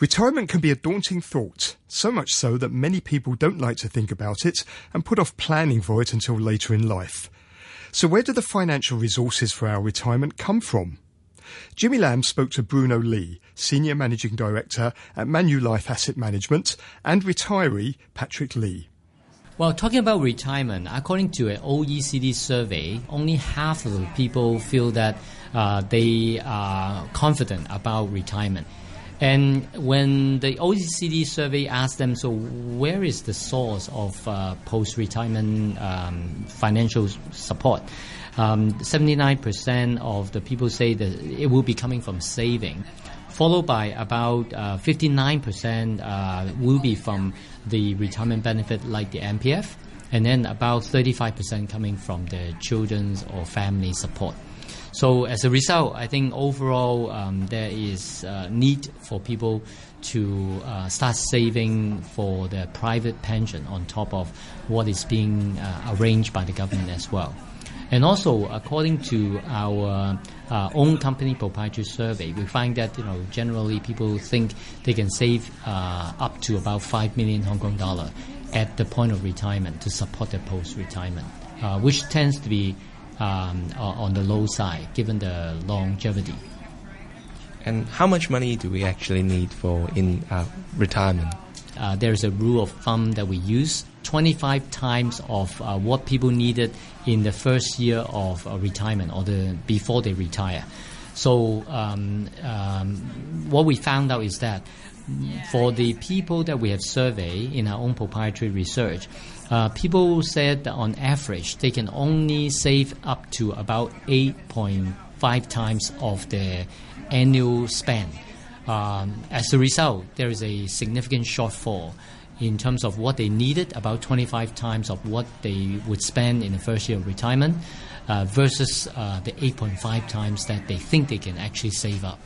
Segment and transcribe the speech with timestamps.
[0.00, 3.88] Retirement can be a daunting thought, so much so that many people don't like to
[3.88, 7.30] think about it and put off planning for it until later in life.
[7.92, 10.96] So where do the financial resources for our retirement come from?
[11.76, 17.96] Jimmy Lam spoke to Bruno Lee, Senior Managing Director at Manulife Asset Management, and retiree
[18.14, 18.88] Patrick Lee.
[19.58, 24.92] Well, talking about retirement, according to an OECD survey, only half of the people feel
[24.92, 25.18] that
[25.52, 28.66] uh, they are confident about retirement.
[29.20, 34.96] And when the OECD survey asked them, so where is the source of uh, post
[34.96, 37.82] retirement um, financial support?
[38.38, 42.82] Um, 79% of the people say that it will be coming from saving,
[43.28, 47.34] followed by about uh, 59% uh, will be from
[47.66, 49.74] the retirement benefit like the MPF,
[50.12, 54.34] and then about 35% coming from the children's or family support.
[54.92, 59.62] So as a result, I think overall um, there is a need for people
[60.02, 64.28] to uh, start saving for their private pension on top of
[64.68, 67.34] what is being uh, arranged by the government as well.
[67.92, 73.20] And also, according to our uh, own company proprietary survey, we find that you know
[73.30, 74.52] generally people think
[74.84, 78.10] they can save uh, up to about five million Hong Kong dollar
[78.52, 81.26] at the point of retirement to support their post-retirement,
[81.62, 82.76] uh, which tends to be
[83.20, 86.34] um, on the low side given the longevity.
[87.64, 90.46] And how much money do we actually need for in uh,
[90.76, 91.34] retirement?
[91.78, 96.30] Uh, there's a rule of thumb that we use 25 times of uh, what people
[96.30, 96.74] needed
[97.06, 100.64] in the first year of uh, retirement or the before they retire.
[101.14, 102.96] So um, um,
[103.50, 104.62] what we found out is that
[105.50, 109.08] for the people that we have surveyed in our own proprietary research,
[109.50, 115.92] uh, people said that on average they can only save up to about 8.5 times
[116.00, 116.66] of their
[117.10, 118.12] annual spend.
[118.68, 121.92] Um, as a result, there is a significant shortfall
[122.38, 126.52] in terms of what they needed, about 25 times of what they would spend in
[126.52, 127.56] the first year of retirement,
[128.08, 132.18] uh, versus uh, the 8.5 times that they think they can actually save up.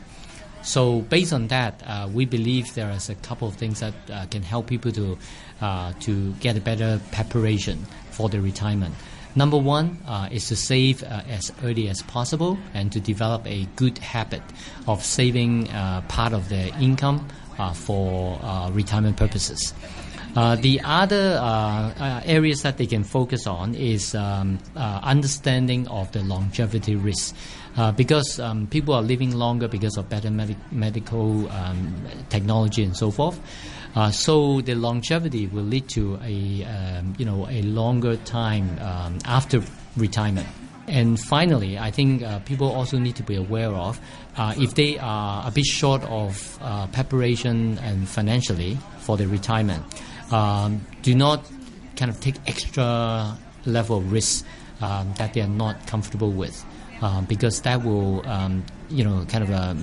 [0.64, 4.26] So based on that, uh, we believe there is a couple of things that uh,
[4.30, 5.18] can help people to
[5.60, 8.94] uh, to get a better preparation for their retirement.
[9.36, 13.66] Number one uh, is to save uh, as early as possible and to develop a
[13.76, 14.42] good habit
[14.86, 17.28] of saving uh, part of their income
[17.74, 18.40] for
[18.72, 19.74] retirement purposes.
[20.36, 26.10] Uh, the other uh, uh, areas that they can focus on is um, understanding of
[26.12, 27.34] the longevity risk.
[27.76, 31.92] Uh, because um, people are living longer because of better med- medical um,
[32.28, 33.40] technology and so forth.
[33.96, 39.18] Uh, so the longevity will lead to a um, you know a longer time um,
[39.24, 39.60] after
[39.96, 40.46] retirement.
[40.86, 43.98] And finally, I think uh, people also need to be aware of
[44.36, 49.82] uh, if they are a bit short of uh, preparation and financially for the retirement,
[50.34, 51.44] um, do not
[51.96, 54.44] kind of take extra level of risk
[54.80, 56.64] um, that they are not comfortable with
[57.02, 59.74] uh, because that will, um, you know, kind of uh,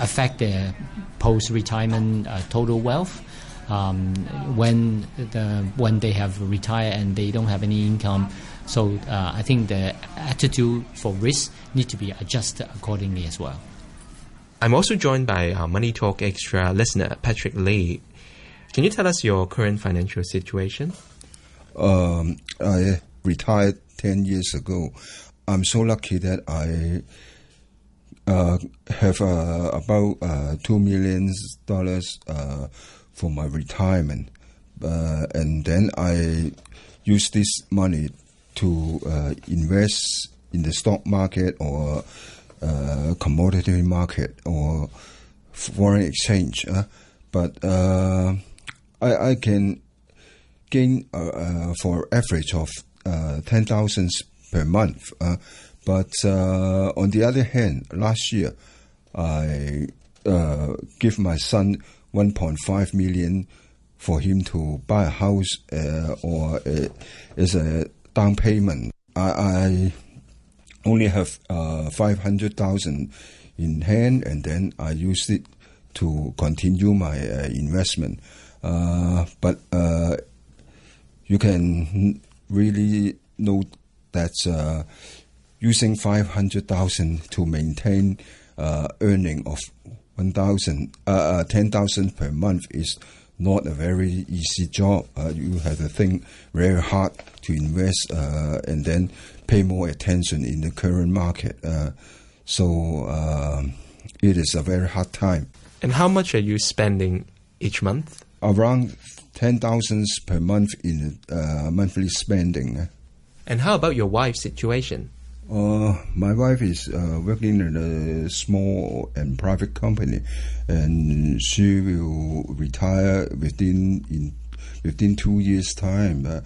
[0.00, 0.74] affect their
[1.18, 3.22] post-retirement uh, total wealth.
[3.68, 4.14] Um,
[4.56, 8.30] when the when they have retired and they don't have any income,
[8.64, 13.60] so uh, I think the attitude for risk need to be adjusted accordingly as well.
[14.62, 18.00] I'm also joined by our Money Talk Extra listener Patrick Lee.
[18.72, 20.92] Can you tell us your current financial situation?
[21.76, 24.90] Um, I retired ten years ago.
[25.46, 27.02] I'm so lucky that I
[28.30, 28.58] uh,
[28.88, 31.32] have uh, about uh, two million
[31.66, 32.68] dollars uh,
[33.14, 34.28] for my retirement,
[34.84, 36.52] uh, and then I
[37.04, 38.10] use this money
[38.56, 42.04] to uh, invest in the stock market or
[43.20, 44.90] commodity market or
[45.52, 46.66] foreign exchange.
[47.32, 47.56] but
[49.00, 49.80] I, I can
[50.70, 51.08] gain
[51.80, 52.70] for average of
[53.46, 54.10] ten thousand
[54.50, 55.12] per month.
[55.20, 55.36] Uh,
[55.84, 58.54] but uh, on the other hand, last year
[59.14, 59.88] I
[60.26, 61.82] uh, give my son
[62.14, 63.46] 1.5 million
[63.96, 66.88] for him to buy a house uh, or uh,
[67.36, 68.92] as a down payment.
[69.16, 69.92] I, I
[70.84, 73.12] only have uh, 500,000
[73.58, 75.46] in hand, and then I use it
[75.94, 78.20] to continue my investment.
[78.62, 79.58] But
[81.26, 82.20] you can
[82.50, 83.76] really note
[84.12, 84.82] that uh,
[85.60, 88.18] using 500,000 to maintain
[88.56, 89.58] uh, earning of
[90.16, 92.98] 1,000, uh, uh 10,000 per month is
[93.38, 95.06] not a very easy job.
[95.16, 97.12] Uh, you have to think very hard
[97.42, 99.10] to invest uh, and then
[99.46, 101.56] pay more attention in the current market.
[102.44, 103.74] so um,
[104.22, 105.48] it is a very hard time.
[105.82, 107.26] And how much are you spending
[107.60, 108.24] each month?
[108.42, 108.96] Around
[109.34, 112.88] ten thousands per month in uh, monthly spending.
[113.46, 115.10] And how about your wife's situation?
[115.50, 120.20] Uh, my wife is uh, working in a small and private company,
[120.68, 124.34] and she will retire within in
[124.84, 126.26] within two years' time.
[126.26, 126.40] Uh,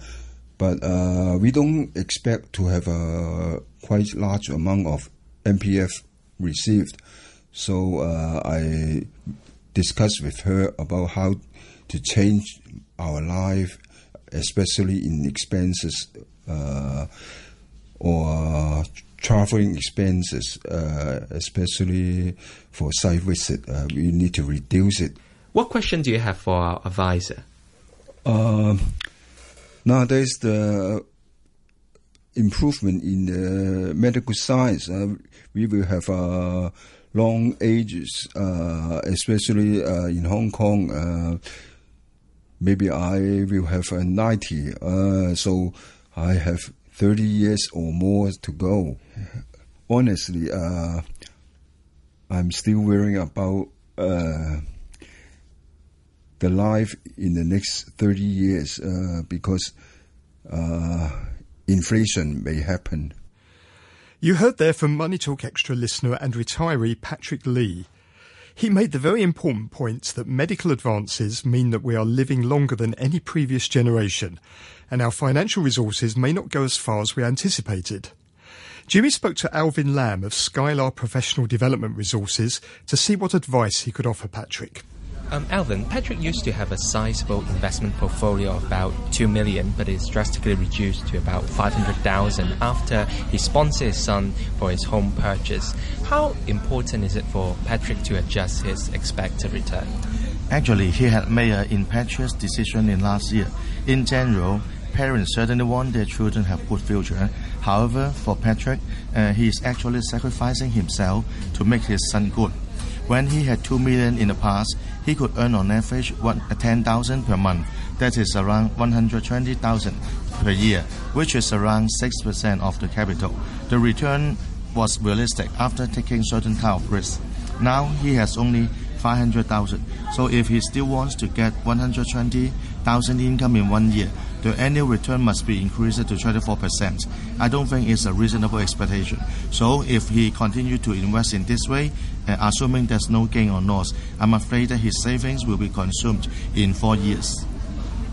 [0.57, 5.09] but uh, we don't expect to have a quite large amount of
[5.45, 5.91] MPF
[6.39, 7.01] received.
[7.51, 9.05] So uh, I
[9.73, 11.35] discussed with her about how
[11.93, 12.59] to change
[12.97, 13.77] our life,
[14.31, 16.07] especially in expenses
[16.49, 17.05] uh,
[17.99, 18.83] or
[19.17, 22.35] traveling expenses, uh, especially
[22.71, 23.69] for site visit.
[23.69, 25.17] Uh, we need to reduce it.
[25.51, 27.43] What question do you have for our advisor?
[28.25, 28.81] Um,
[29.85, 31.05] nowadays, the
[32.33, 35.13] improvement in the medical science, uh,
[35.53, 36.71] we will have uh,
[37.13, 41.39] long ages, uh, especially uh, in Hong Kong.
[42.63, 45.73] Uh, maybe I will have a 90, uh, so
[46.15, 46.59] I have
[46.91, 48.97] 30 years or more to go.
[49.89, 50.51] Honestly,
[52.29, 53.67] I'm still worrying about
[56.39, 59.73] the life in the next 30 years uh, because
[60.51, 61.09] uh,
[61.67, 63.13] inflation may happen.
[64.19, 67.85] You heard there from Money Talk Extra listener and retiree Patrick Lee.
[68.55, 72.75] He made the very important point that medical advances mean that we are living longer
[72.75, 74.39] than any previous generation,
[74.91, 78.09] and our financial resources may not go as far as we anticipated.
[78.85, 83.91] Jimmy spoke to Alvin Lam of Skylar Professional Development Resources to see what advice he
[83.91, 84.83] could offer Patrick.
[85.31, 89.89] Um, Alvin, Patrick used to have a sizable investment portfolio of about 2 million, but
[89.89, 95.73] it's drastically reduced to about 500,000 after he sponsored his son for his home purchase.
[96.03, 99.87] How important is it for Patrick to adjust his expected return?
[100.51, 103.47] Actually, he had made an impetuous decision in last year.
[103.87, 104.61] In general,
[104.93, 107.29] parents certainly want their children have good future.
[107.61, 108.79] However, for Patrick,
[109.15, 111.25] uh, he is actually sacrificing himself
[111.55, 112.51] to make his son good.
[113.07, 117.23] When he had 2 million in the past, he could earn on average uh, 10,000
[117.23, 117.67] per month.
[117.99, 119.95] That is around 120,000
[120.41, 120.81] per year,
[121.13, 123.35] which is around 6% of the capital.
[123.69, 124.37] The return
[124.75, 127.19] was realistic after taking certain kind of risks.
[127.61, 128.67] Now he has only
[128.97, 129.83] 500,000.
[130.13, 134.09] So if he still wants to get 120,000 income in one year,
[134.43, 137.07] the annual return must be increased to 24%.
[137.39, 139.19] I don't think it's a reasonable expectation.
[139.51, 141.91] So if he continue to invest in this way,
[142.27, 146.27] uh, assuming there's no gain or loss, I'm afraid that his savings will be consumed
[146.55, 147.45] in four years.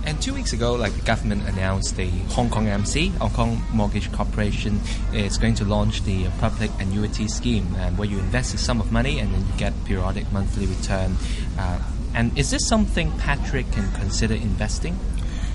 [0.06, 4.10] And two weeks ago, like the government announced, the Hong Kong MC, Hong Kong Mortgage
[4.12, 4.80] Corporation,
[5.12, 8.90] is going to launch the public annuity scheme, um, where you invest a sum of
[8.90, 11.16] money and then you get periodic monthly return.
[11.58, 11.80] Uh,
[12.14, 14.98] and is this something Patrick can consider investing?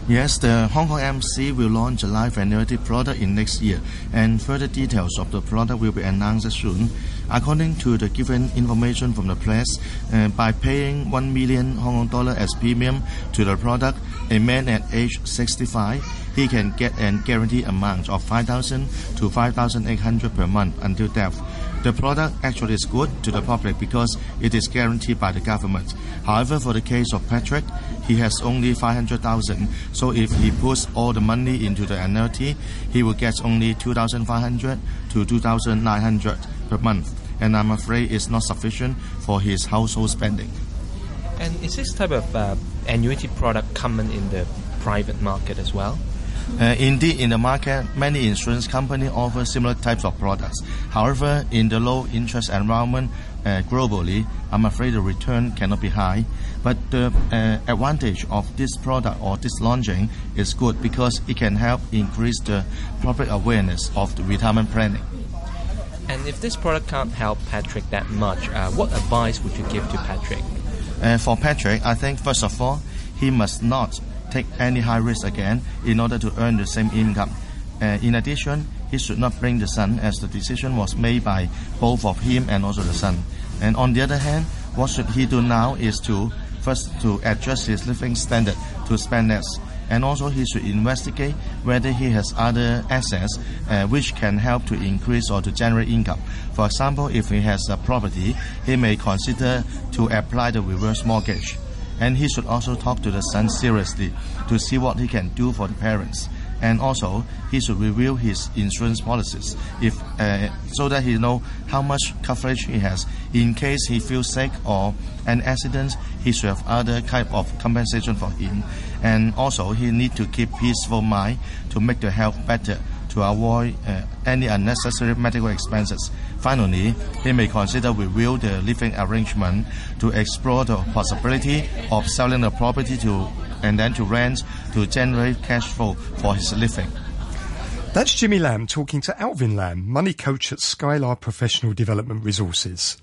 [0.08, 3.82] Yes, the Hong Kong MC will launch a life annuity product in next year,
[4.14, 6.92] and further details of the product will be announced soon.
[7.32, 9.66] According to the given information from the press,
[10.14, 13.02] uh, by paying 1 million Hong Kong dollar as premium
[13.34, 13.98] to the product,
[14.30, 16.06] a man at age 65,
[16.36, 18.88] he can get a guaranteed amount of 5,000
[19.18, 21.42] to 5,800 per month until death.
[21.86, 25.94] The product actually is good to the public because it is guaranteed by the government.
[26.26, 27.64] However, for the case of Patrick,
[28.08, 29.68] he has only 500,000.
[29.94, 32.56] So if he puts all the money into the annuity,
[32.90, 34.80] he will get only 2,500
[35.12, 36.38] to 2,900
[36.72, 37.14] per month.
[37.40, 40.50] And I'm afraid it's not sufficient for his household spending.
[41.40, 42.56] And is this type of uh,
[42.88, 44.48] annuity product common in the
[44.80, 46.00] private market as well?
[46.60, 50.62] Uh, indeed, in the market, many insurance companies offer similar types of products.
[50.90, 53.12] However, in the low interest environment
[53.46, 56.26] uh, globally, I'm afraid the return cannot be high.
[56.64, 61.56] But the uh, advantage of this product or this launching is good because it can
[61.56, 62.64] help increase the
[63.02, 65.02] public awareness of the retirement planning.
[66.08, 69.90] And if this product can't help Patrick that much, uh, what advice would you give
[69.92, 70.44] to Patrick?
[71.02, 72.82] Uh, for Patrick, I think first of all,
[73.20, 74.00] he must not
[74.36, 77.32] take any high risk again in order to earn the same income.
[77.82, 81.48] Uh, in addition, he should not bring the son as the decision was made by
[81.80, 83.18] both of him and also the son.
[83.62, 87.68] And on the other hand, what should he do now is to first to adjust
[87.68, 88.56] his living standard
[88.88, 89.46] to spend less.
[89.90, 93.38] And also he should investigate whether he has other assets
[93.70, 96.20] uh, which can help to increase or to generate income.
[96.54, 99.64] For example, if he has a property, he may consider
[99.94, 101.58] to apply the reverse mortgage.
[102.00, 104.14] And he should also talk to the son seriously
[104.50, 106.28] to see what he can do for the parents.
[106.62, 111.82] and also he should review his insurance policies if uh, so that he know how
[111.82, 114.94] much coverage he has in case he feels sick or
[115.28, 115.96] an accident.
[116.24, 118.64] He should have other type of compensation for him,
[119.04, 122.80] and also he need to keep peaceful mind to make the health better
[123.16, 126.12] to avoid uh, any unnecessary medical expenses.
[126.40, 126.94] Finally,
[127.24, 129.66] he may consider review the living arrangement
[130.00, 133.28] to explore the possibility of selling the property to
[133.64, 134.44] and then to rent
[134.74, 136.88] to generate cash flow for his living.
[137.94, 142.94] That's Jimmy Lam talking to Alvin Lam, money coach at Skylar Professional Development Resources.